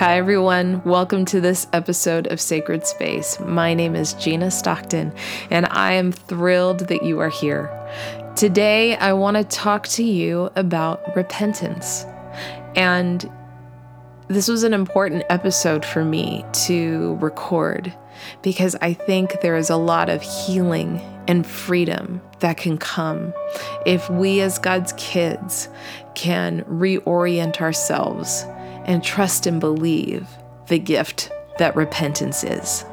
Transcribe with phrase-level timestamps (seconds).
[0.00, 0.82] Hi, everyone.
[0.84, 3.38] Welcome to this episode of Sacred Space.
[3.38, 5.12] My name is Gina Stockton,
[5.50, 7.68] and I am thrilled that you are here.
[8.34, 12.06] Today, I want to talk to you about repentance.
[12.74, 13.30] And
[14.28, 17.92] this was an important episode for me to record
[18.40, 23.34] because I think there is a lot of healing and freedom that can come
[23.84, 25.68] if we, as God's kids,
[26.14, 28.46] can reorient ourselves
[28.84, 30.28] and trust and believe
[30.68, 32.84] the gift that repentance is.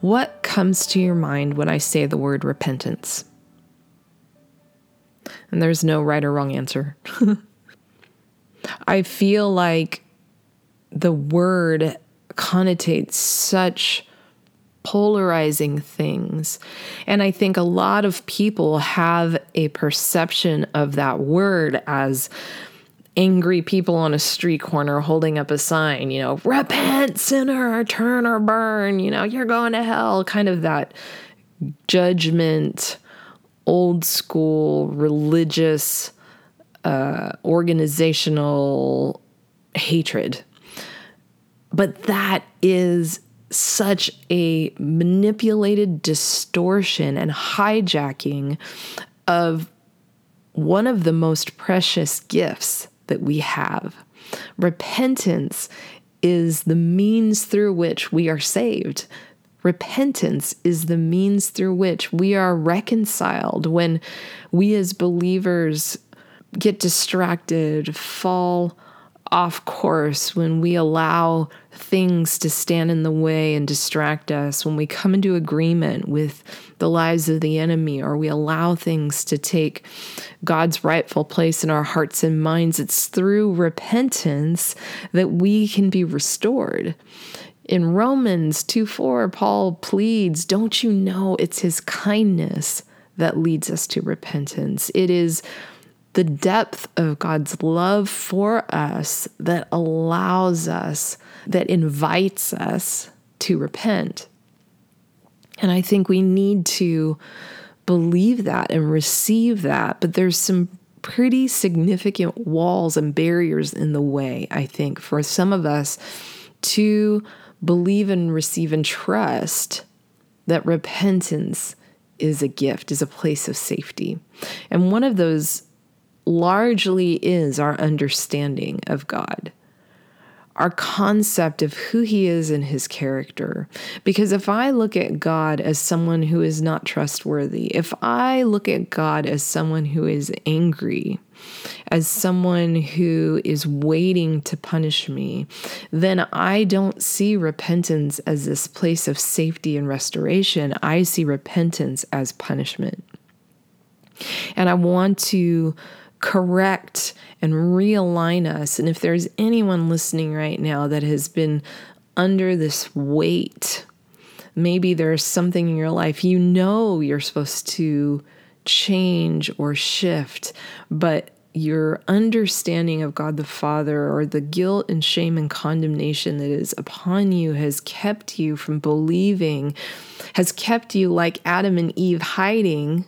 [0.00, 3.24] What comes to your mind when I say the word repentance?
[5.50, 6.96] And there's no right or wrong answer.
[8.86, 10.04] I feel like
[10.92, 11.96] the word
[12.34, 14.06] connotates such
[14.84, 16.60] polarizing things.
[17.06, 22.30] And I think a lot of people have a perception of that word as
[23.16, 28.26] angry people on a street corner holding up a sign, you know, repent, sinner, turn
[28.26, 30.94] or burn, you know, you're going to hell, kind of that
[31.88, 32.98] judgment,
[33.66, 36.12] old school, religious,
[36.84, 39.22] uh, organizational
[39.74, 40.44] hatred.
[41.72, 43.20] But that is
[43.54, 48.58] such a manipulated distortion and hijacking
[49.26, 49.70] of
[50.52, 53.94] one of the most precious gifts that we have.
[54.56, 55.68] Repentance
[56.22, 59.06] is the means through which we are saved.
[59.62, 64.00] Repentance is the means through which we are reconciled when
[64.52, 65.98] we as believers
[66.58, 68.78] get distracted, fall
[69.34, 74.76] off course, when we allow things to stand in the way and distract us, when
[74.76, 76.44] we come into agreement with
[76.78, 79.84] the lives of the enemy, or we allow things to take
[80.44, 84.76] God's rightful place in our hearts and minds, it's through repentance
[85.10, 86.94] that we can be restored.
[87.64, 92.84] In Romans 2 4, Paul pleads, Don't you know it's his kindness
[93.16, 94.92] that leads us to repentance?
[94.94, 95.42] It is
[96.14, 103.10] the depth of God's love for us that allows us, that invites us
[103.40, 104.28] to repent.
[105.58, 107.18] And I think we need to
[107.86, 110.00] believe that and receive that.
[110.00, 110.68] But there's some
[111.02, 115.98] pretty significant walls and barriers in the way, I think, for some of us
[116.62, 117.22] to
[117.62, 119.84] believe and receive and trust
[120.46, 121.76] that repentance
[122.18, 124.18] is a gift, is a place of safety.
[124.70, 125.64] And one of those
[126.26, 129.52] largely is our understanding of God,
[130.56, 133.68] our concept of who He is and His character.
[134.04, 138.68] Because if I look at God as someone who is not trustworthy, if I look
[138.68, 141.18] at God as someone who is angry,
[141.88, 145.46] as someone who is waiting to punish me,
[145.90, 150.74] then I don't see repentance as this place of safety and restoration.
[150.82, 153.04] I see repentance as punishment.
[154.56, 155.74] And I want to
[156.24, 157.12] correct
[157.42, 158.78] and realign us.
[158.78, 161.62] And if there's anyone listening right now that has been
[162.16, 163.84] under this weight,
[164.56, 168.24] maybe there's something in your life you know you're supposed to
[168.64, 170.54] change or shift,
[170.90, 176.48] but your understanding of God the Father or the guilt and shame and condemnation that
[176.48, 179.74] is upon you has kept you from believing,
[180.32, 183.04] has kept you like Adam and Eve hiding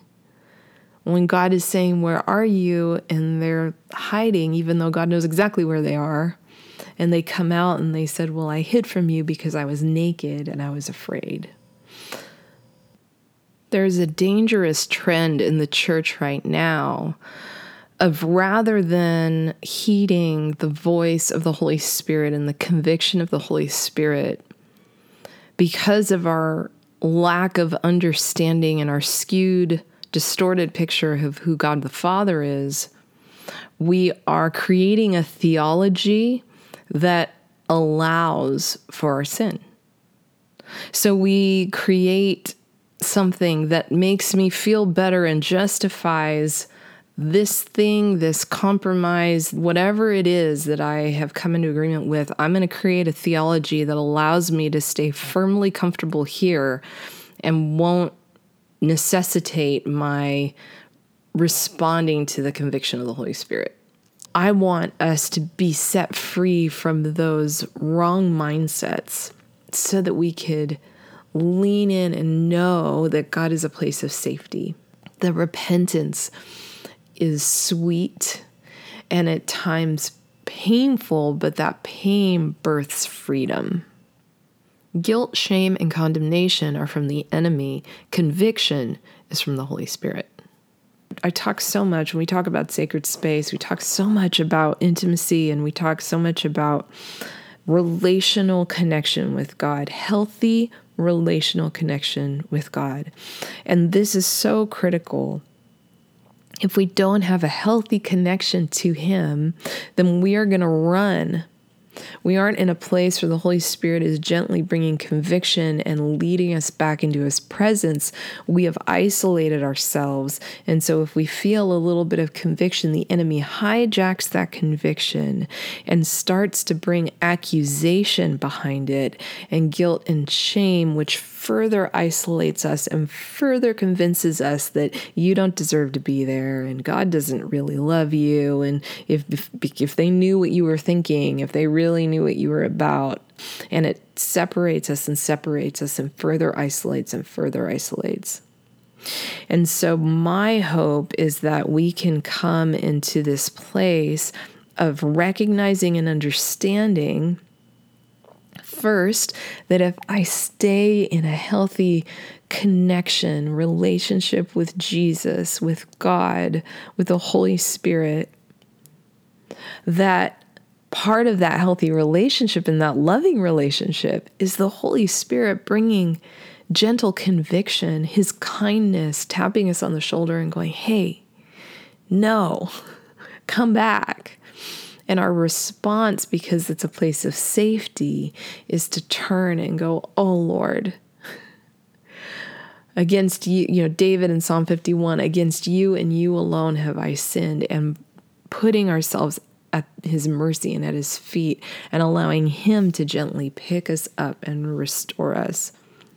[1.07, 3.01] when God is saying, Where are you?
[3.09, 6.37] and they're hiding, even though God knows exactly where they are.
[6.99, 9.85] And they come out and they said, Well, I hid from you because I was
[9.85, 11.49] naked and I was afraid.
[13.71, 17.17] There's a dangerous trend in the church right now
[18.01, 23.39] of rather than heeding the voice of the Holy Spirit and the conviction of the
[23.39, 24.45] Holy Spirit,
[25.57, 26.71] because of our
[27.01, 29.83] lack of understanding and our skewed
[30.17, 32.89] distorted picture of who God the Father is,
[33.79, 36.43] we are creating a theology
[36.89, 37.35] that
[37.69, 39.61] allows for our sin.
[40.91, 42.55] So we create
[43.03, 46.67] something that makes me feel better and justifies
[47.19, 52.33] this thing, this compromise, whatever it is that I have come into agreement with.
[52.39, 56.81] I'm going to create a theology that allows me to stay firmly comfortable here
[57.41, 58.15] and won't
[58.81, 60.55] necessitate my
[61.35, 63.77] responding to the conviction of the Holy Spirit.
[64.35, 69.33] I want us to be set free from those wrong mindsets
[69.73, 70.79] so that we could
[71.35, 74.75] lean in and know that God is a place of safety.
[75.21, 76.31] The repentance
[77.15, 78.45] is sweet
[79.11, 80.13] and at times
[80.45, 83.85] painful, but that pain births freedom.
[85.01, 87.83] Guilt, shame, and condemnation are from the enemy.
[88.11, 88.99] Conviction
[89.31, 90.31] is from the Holy Spirit.
[91.25, 94.77] I talk so much when we talk about sacred space, we talk so much about
[94.81, 96.89] intimacy and we talk so much about
[97.67, 103.13] relational connection with God, healthy relational connection with God.
[103.65, 105.43] And this is so critical.
[106.61, 109.55] If we don't have a healthy connection to Him,
[109.97, 111.45] then we are going to run
[112.23, 116.55] we aren't in a place where the Holy Spirit is gently bringing conviction and leading
[116.55, 118.13] us back into His presence.
[118.47, 120.41] We have isolated ourselves.
[120.67, 125.49] And so, if we feel a little bit of conviction, the enemy hijacks that conviction
[125.87, 129.21] and starts to bring accusation behind it
[129.51, 135.55] and guilt and shame, which further isolates us and further convinces us that you don't
[135.55, 138.63] deserve to be there and God doesn't really love you.
[138.63, 139.49] And if, if,
[139.81, 143.23] if they knew what you were thinking, if they really knew what you were about,
[143.71, 148.43] and it separates us and separates us and further isolates and further isolates.
[149.49, 154.33] And so, my hope is that we can come into this place
[154.79, 157.39] of recognizing and understanding
[158.63, 159.35] first
[159.69, 162.05] that if I stay in a healthy
[162.49, 166.63] connection, relationship with Jesus, with God,
[166.97, 168.33] with the Holy Spirit,
[169.87, 170.43] that
[170.97, 176.19] part of that healthy relationship and that loving relationship is the Holy Spirit bringing
[176.73, 181.23] gentle conviction, His kindness, tapping us on the shoulder and going, hey,
[182.09, 182.71] no,
[183.47, 184.39] come back.
[185.07, 188.33] And our response, because it's a place of safety,
[188.67, 190.95] is to turn and go, Oh Lord,
[192.97, 197.13] against you, you know, David in Psalm 51, against you and you alone have I
[197.13, 197.99] sinned, and
[198.49, 199.39] putting ourselves
[199.77, 201.63] at his mercy and at his feet
[201.93, 205.73] and allowing him to gently pick us up and restore us.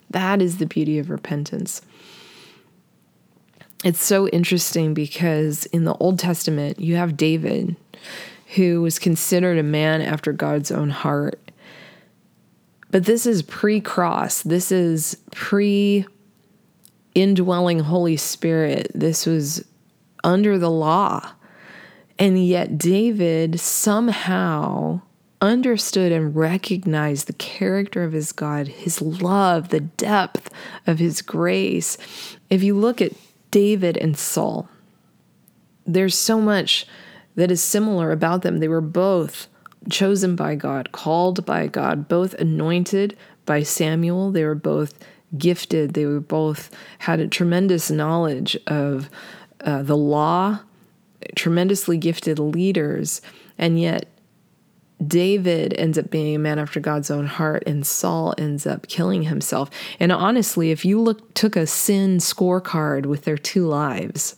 [0.09, 1.81] That is the beauty of repentance.
[3.83, 7.75] It's so interesting because in the Old Testament, you have David
[8.55, 11.39] who was considered a man after God's own heart.
[12.91, 14.41] But this is pre cross.
[14.41, 16.05] This is pre
[17.13, 18.91] indwelling Holy Spirit.
[18.95, 19.63] This was
[20.23, 21.31] under the law.
[22.19, 25.01] And yet, David somehow
[25.41, 30.51] understood and recognized the character of his God, his love, the depth
[30.85, 31.97] of his grace.
[32.49, 33.13] If you look at
[33.51, 34.67] David and Saul,
[35.87, 36.85] there's so much
[37.35, 38.59] that is similar about them.
[38.59, 39.47] They were both
[39.89, 44.31] chosen by God, called by God, both anointed by Samuel.
[44.31, 44.93] They were both
[45.37, 45.93] gifted.
[45.93, 46.69] They were both
[46.99, 49.09] had a tremendous knowledge of
[49.61, 50.59] uh, the law,
[51.35, 53.21] tremendously gifted leaders,
[53.57, 54.07] and yet
[55.05, 59.23] David ends up being a man after God's own heart, and Saul ends up killing
[59.23, 59.69] himself.
[59.99, 64.35] And honestly, if you look took a sin scorecard with their two lives,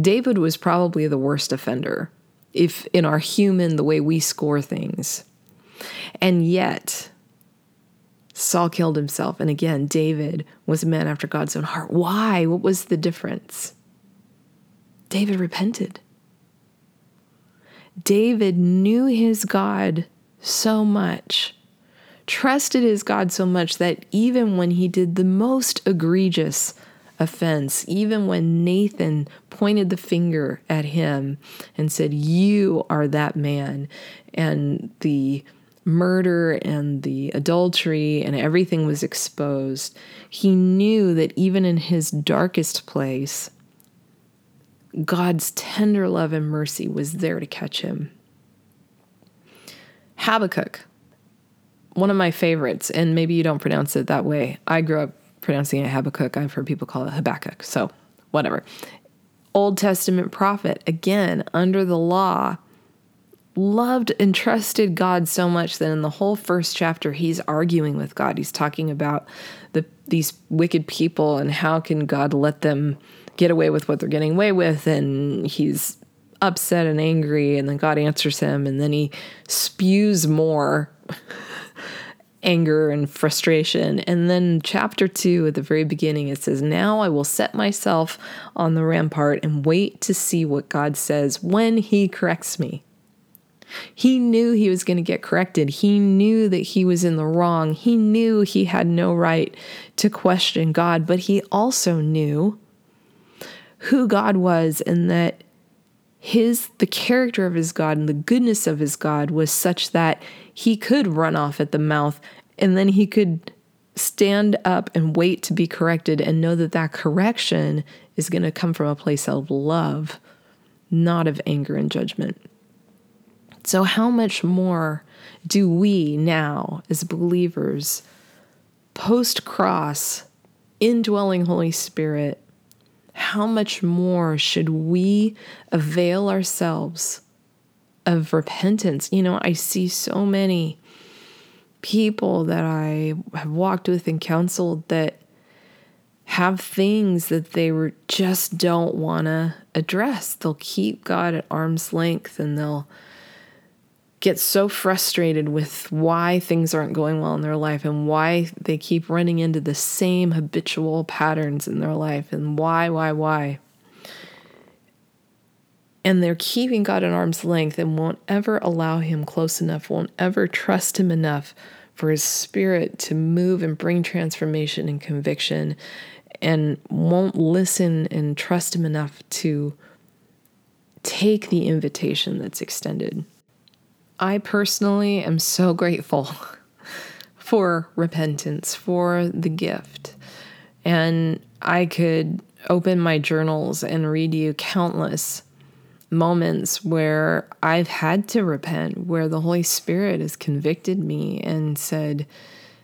[0.00, 2.10] David was probably the worst offender,
[2.52, 5.24] if in our human, the way we score things.
[6.20, 7.10] And yet,
[8.32, 9.40] Saul killed himself.
[9.40, 11.90] And again, David was a man after God's own heart.
[11.90, 12.46] Why?
[12.46, 13.74] What was the difference?
[15.08, 16.00] David repented.
[18.02, 20.06] David knew his God
[20.40, 21.54] so much,
[22.26, 26.74] trusted his God so much that even when he did the most egregious
[27.18, 31.38] offense, even when Nathan pointed the finger at him
[31.76, 33.88] and said, You are that man,
[34.34, 35.42] and the
[35.86, 39.96] murder and the adultery and everything was exposed,
[40.28, 43.50] he knew that even in his darkest place,
[45.04, 48.10] God's tender love and mercy was there to catch him.
[50.16, 50.80] Habakkuk,
[51.94, 54.58] one of my favorites, and maybe you don't pronounce it that way.
[54.66, 56.36] I grew up pronouncing it Habakkuk.
[56.36, 57.62] I've heard people call it Habakkuk.
[57.62, 57.90] So,
[58.30, 58.64] whatever.
[59.54, 62.56] Old Testament prophet, again, under the law,
[63.54, 68.14] loved and trusted God so much that in the whole first chapter, he's arguing with
[68.14, 68.36] God.
[68.38, 69.26] He's talking about
[69.72, 72.98] the, these wicked people and how can God let them
[73.36, 74.86] get away with what they're getting away with.
[74.86, 75.98] And he's
[76.42, 77.58] upset and angry.
[77.58, 78.66] And then God answers him.
[78.66, 79.10] And then he
[79.48, 80.90] spews more
[82.42, 84.00] anger and frustration.
[84.00, 88.18] And then, chapter two, at the very beginning, it says, Now I will set myself
[88.54, 92.84] on the rampart and wait to see what God says when He corrects me.
[93.94, 95.68] He knew he was going to get corrected.
[95.68, 97.72] He knew that he was in the wrong.
[97.72, 99.54] He knew he had no right
[99.96, 102.58] to question God, but he also knew
[103.78, 105.44] who God was and that
[106.18, 110.22] his the character of his God and the goodness of his God was such that
[110.52, 112.20] he could run off at the mouth
[112.58, 113.52] and then he could
[113.94, 117.82] stand up and wait to be corrected and know that that correction
[118.16, 120.20] is going to come from a place of love,
[120.90, 122.40] not of anger and judgment.
[123.64, 125.02] So, how much more
[125.46, 128.02] do we now, as believers,
[128.94, 130.24] post cross,
[130.78, 132.40] indwelling Holy Spirit,
[133.16, 135.34] how much more should we
[135.72, 137.22] avail ourselves
[138.04, 139.08] of repentance?
[139.10, 140.78] You know, I see so many
[141.80, 145.22] people that I have walked with and counseled that
[146.24, 150.34] have things that they were just don't want to address.
[150.34, 152.86] They'll keep God at arm's length and they'll
[154.20, 158.78] get so frustrated with why things aren't going well in their life and why they
[158.78, 163.58] keep running into the same habitual patterns in their life and why, why, why.
[166.02, 170.12] And they're keeping God at arm's length and won't ever allow Him close enough, won't
[170.18, 171.54] ever trust Him enough
[171.94, 175.76] for His Spirit to move and bring transformation and conviction,
[176.40, 179.74] and won't listen and trust Him enough to
[181.02, 183.24] take the invitation that's extended.
[184.18, 186.30] I personally am so grateful
[187.36, 190.14] for repentance, for the gift.
[190.84, 195.42] And I could open my journals and read you countless
[196.10, 202.26] moments where I've had to repent, where the Holy Spirit has convicted me and said,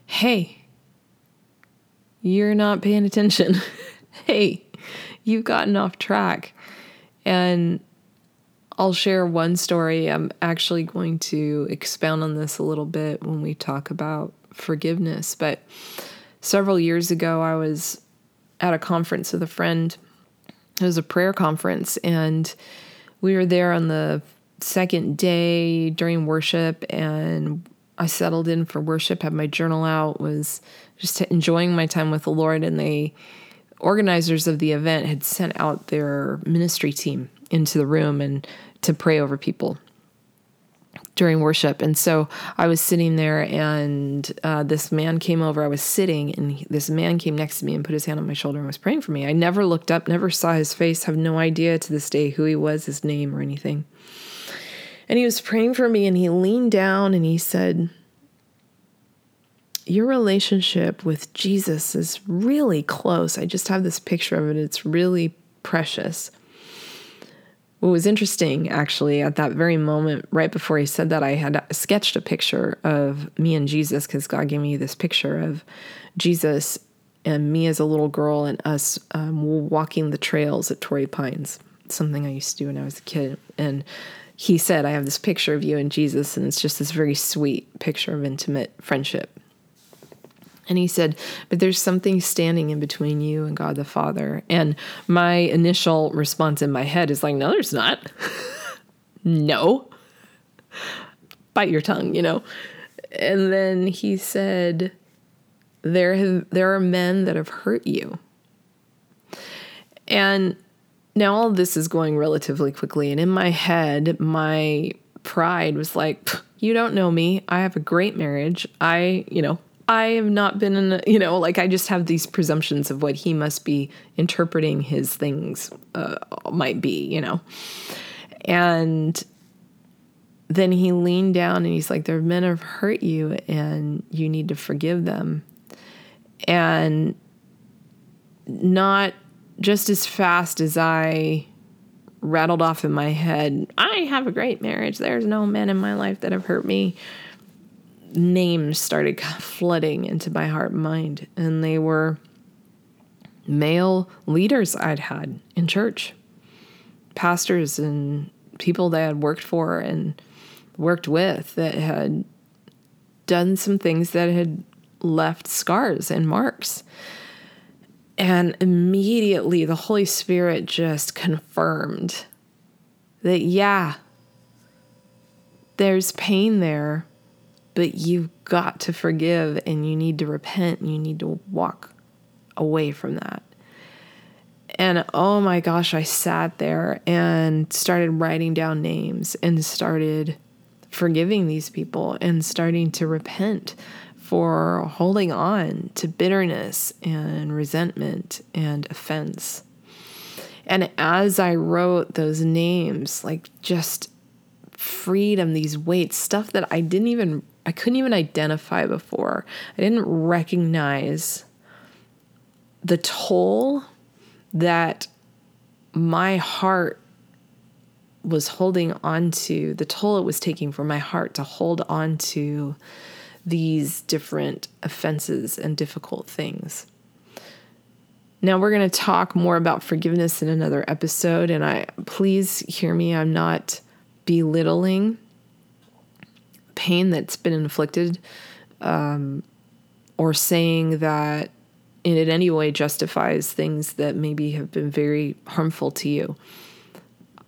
[0.07, 0.67] Hey,
[2.21, 3.57] you're not paying attention.
[4.27, 4.65] hey,
[5.25, 6.53] you've gotten off track.
[7.25, 7.81] And
[8.83, 10.11] I'll share one story.
[10.11, 15.37] I'm actually going to expound on this a little bit when we talk about forgiveness.
[15.37, 15.61] But
[16.41, 18.03] several years ago, I was
[18.59, 19.97] at a conference with a friend.
[20.81, 22.53] It was a prayer conference, and
[23.21, 24.21] we were there on the
[24.59, 27.65] second day during worship, and
[27.99, 30.61] I settled in for worship, had my journal out, was
[30.99, 33.15] just enjoying my time with the Lord, and the
[33.79, 38.47] organizers of the event had sent out their ministry team into the room and
[38.83, 39.79] to pray over people
[41.15, 41.83] during worship.
[41.83, 45.63] And so I was sitting there, and uh, this man came over.
[45.63, 48.19] I was sitting, and he, this man came next to me and put his hand
[48.19, 49.27] on my shoulder and was praying for me.
[49.27, 52.45] I never looked up, never saw his face, have no idea to this day who
[52.45, 53.85] he was, his name, or anything.
[55.09, 57.91] And he was praying for me, and he leaned down and he said,
[59.85, 63.37] Your relationship with Jesus is really close.
[63.37, 66.31] I just have this picture of it, it's really precious.
[67.83, 71.65] What was interesting, actually, at that very moment, right before he said that, I had
[71.73, 75.65] sketched a picture of me and Jesus because God gave me this picture of
[76.17, 76.79] Jesus
[77.25, 81.59] and me as a little girl and us um, walking the trails at Torrey Pines,
[81.89, 83.37] something I used to do when I was a kid.
[83.59, 83.83] And
[84.37, 87.17] he said, I have this picture of you and Jesus, and it's just this very
[87.17, 89.41] sweet picture of intimate friendship.
[90.69, 91.17] And he said,
[91.49, 94.43] But there's something standing in between you and God the Father.
[94.49, 94.77] And
[95.09, 98.13] my initial response in my head is like, No, there's not.
[99.25, 99.89] no.
[101.55, 102.43] Bite your tongue, you know.
[103.11, 104.93] And then he said,
[105.83, 108.19] there have there are men that have hurt you.
[110.09, 110.57] And
[111.15, 113.11] now all this is going relatively quickly.
[113.11, 114.93] And in my head, my
[115.23, 117.43] pride was like, you don't know me.
[117.49, 118.67] I have a great marriage.
[118.81, 119.59] I, you know,
[119.93, 123.03] I have not been in, a, you know, like I just have these presumptions of
[123.03, 126.17] what he must be interpreting his things uh,
[126.51, 127.43] might be, you know.
[128.47, 129.23] And
[130.49, 134.31] then he leaned down and he's like, There are men have hurt you and you
[134.31, 135.45] need to forgive them.
[136.49, 137.15] And
[138.47, 139.13] not
[139.61, 141.47] just as fast as I
[142.23, 144.97] rattled off in my head, I have a great marriage.
[144.97, 146.97] There's no men in my life that have hurt me
[148.17, 152.19] names started flooding into my heart and mind, and they were
[153.47, 156.15] male leaders I'd had in church,
[157.15, 160.21] pastors and people that I had worked for and
[160.77, 162.25] worked with that had
[163.27, 164.63] done some things that had
[165.01, 166.85] left scars and marks.
[168.19, 172.27] And immediately the Holy Spirit just confirmed
[173.23, 173.95] that, yeah,
[175.77, 177.07] there's pain there,
[177.75, 181.95] but you've got to forgive and you need to repent and you need to walk
[182.57, 183.43] away from that.
[184.77, 190.37] And oh my gosh, I sat there and started writing down names and started
[190.91, 193.75] forgiving these people and starting to repent
[194.17, 199.65] for holding on to bitterness and resentment and offense.
[200.67, 204.11] And as I wrote those names, like just
[204.71, 209.45] freedom, these weights, stuff that I didn't even, I couldn't even identify before.
[209.79, 211.45] I didn't recognize
[212.85, 213.85] the toll
[214.53, 215.07] that
[215.93, 217.01] my heart
[218.25, 222.19] was holding on to, the toll it was taking for my heart to hold on
[222.19, 222.77] to
[223.45, 226.87] these different offenses and difficult things.
[228.41, 232.95] Now we're going to talk more about forgiveness in another episode and I please hear
[232.95, 233.81] me I'm not
[234.25, 235.19] belittling
[236.75, 238.19] pain that's been inflicted
[238.81, 239.43] um,
[240.17, 241.51] or saying that
[242.05, 246.37] in any way justifies things that maybe have been very harmful to you.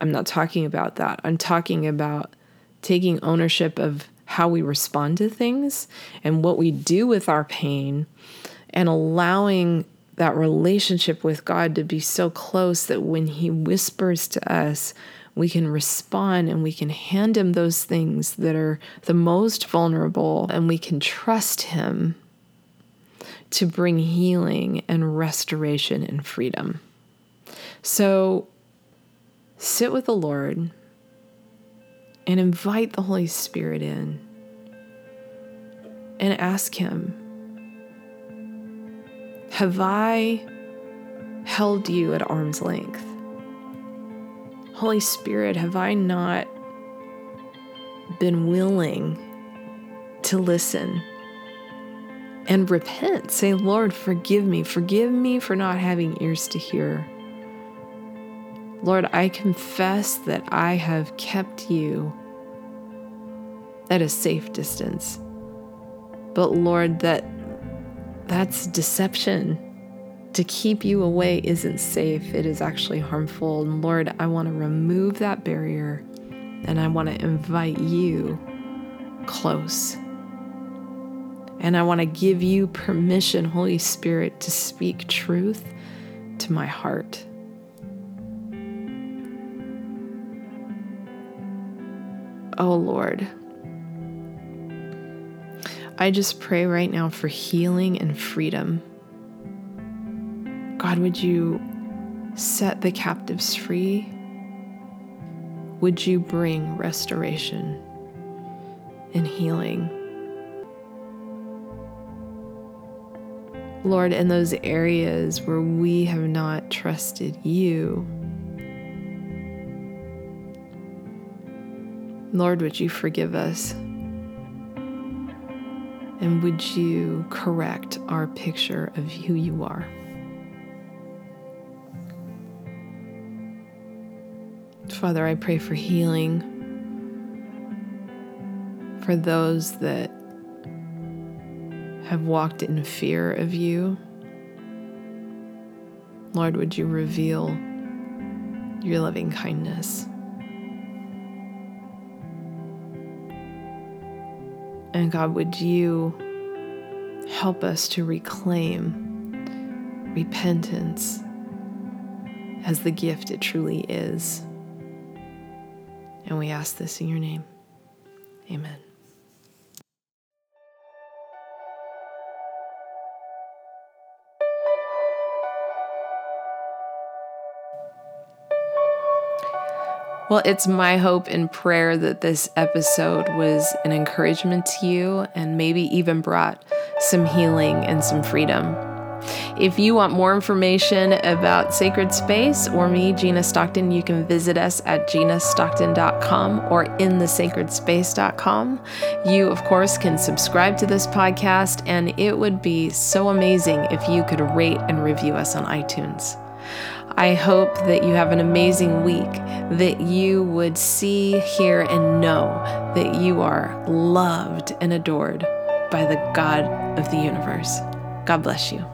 [0.01, 1.21] I'm not talking about that.
[1.25, 2.35] I'm talking about
[2.83, 5.89] taking ownership of how we respond to things
[6.23, 8.07] and what we do with our pain
[8.71, 9.85] and allowing
[10.17, 14.95] that relationship with God to be so close that when He whispers to us,
[15.35, 20.47] we can respond and we can hand Him those things that are the most vulnerable
[20.51, 22.15] and we can trust Him
[23.51, 26.81] to bring healing and restoration and freedom.
[27.83, 28.49] So
[29.59, 30.71] sit with the Lord
[32.27, 34.21] and invite the Holy Spirit in
[36.21, 37.21] and ask Him
[39.51, 40.47] Have I
[41.45, 43.14] held you at arm's length?
[44.75, 46.49] Holy Spirit, have I not
[48.19, 49.17] been willing
[50.23, 51.01] to listen
[52.47, 53.31] and repent?
[53.31, 54.65] Say, Lord, forgive me.
[54.65, 57.09] Forgive me for not having ears to hear.
[58.83, 62.13] Lord, I confess that I have kept you
[63.91, 65.21] at a safe distance.
[66.35, 67.25] But Lord, that
[68.27, 69.64] that's deception.
[70.35, 72.35] To keep you away isn't safe.
[72.35, 73.63] It is actually harmful.
[73.63, 76.03] And Lord, I want to remove that barrier
[76.65, 78.37] and I want to invite you
[79.27, 79.97] close.
[81.61, 85.65] And I want to give you permission, Holy Spirit, to speak truth
[86.39, 87.25] to my heart.
[92.59, 93.27] Oh Lord,
[95.97, 98.83] I just pray right now for healing and freedom.
[100.95, 101.61] God, would you
[102.37, 104.09] set the captives free?
[105.81, 107.83] Would you bring restoration
[109.13, 109.91] and healing?
[113.83, 118.07] Lord, in those areas where we have not trusted you,
[122.33, 123.73] Lord, would you forgive us?
[126.21, 129.89] And would you correct our picture of who you are?
[134.95, 136.41] Father, I pray for healing
[139.03, 140.11] for those that
[142.07, 143.99] have walked in fear of you.
[146.33, 147.49] Lord, would you reveal
[148.83, 150.07] your loving kindness?
[154.95, 156.15] And God, would you
[157.29, 158.95] help us to reclaim
[160.15, 161.21] repentance
[162.65, 164.43] as the gift it truly is?
[166.27, 167.45] And we ask this in your name.
[168.51, 168.79] Amen.
[180.31, 185.59] Well, it's my hope and prayer that this episode was an encouragement to you and
[185.59, 186.65] maybe even brought
[186.99, 188.94] some healing and some freedom.
[189.59, 194.59] If you want more information about Sacred Space or me, Gina Stockton, you can visit
[194.59, 198.81] us at ginastockton.com or inthesacredspace.com.
[199.27, 204.09] You, of course, can subscribe to this podcast, and it would be so amazing if
[204.09, 206.37] you could rate and review us on iTunes.
[207.17, 209.33] I hope that you have an amazing week,
[209.79, 212.61] that you would see, hear, and know
[212.97, 215.47] that you are loved and adored
[215.93, 216.65] by the God
[216.99, 217.79] of the universe.
[218.27, 218.94] God bless you.